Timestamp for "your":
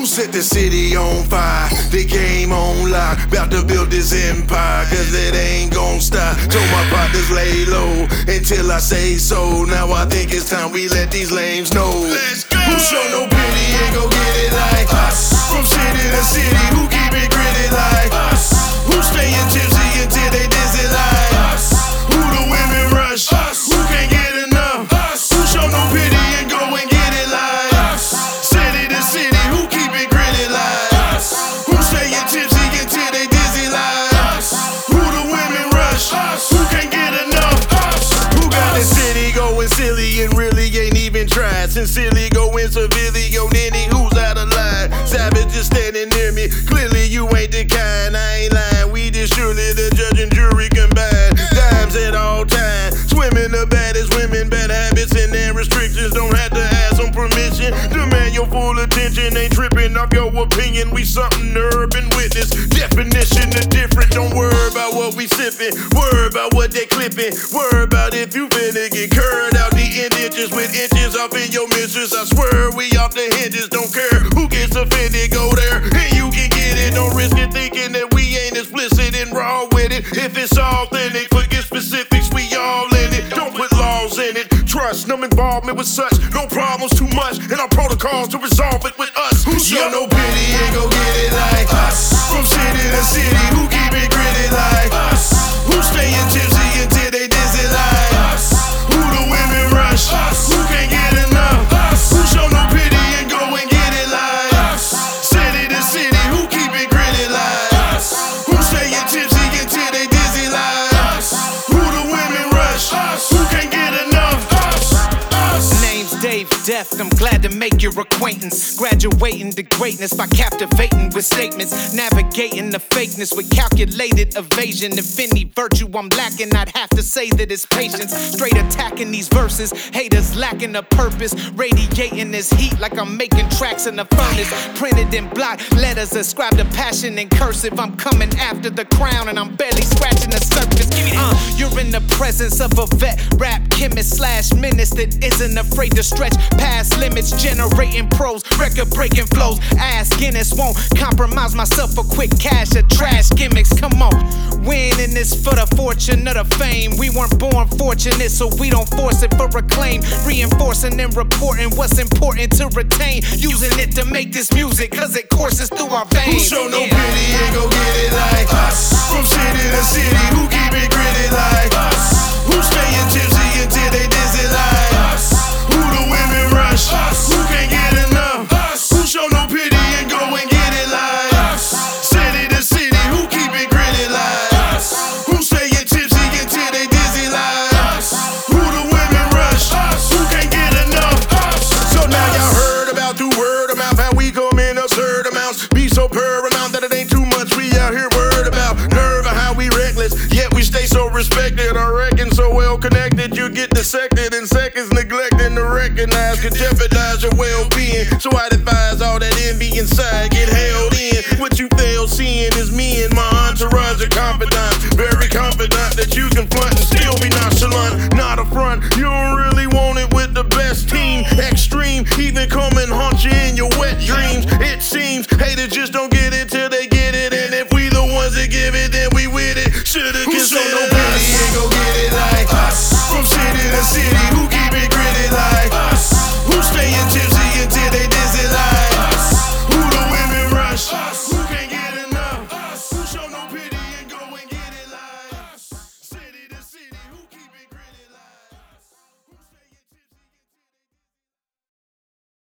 58.34-58.44, 60.12-60.28, 71.52-71.68, 117.82-117.90, 207.20-207.36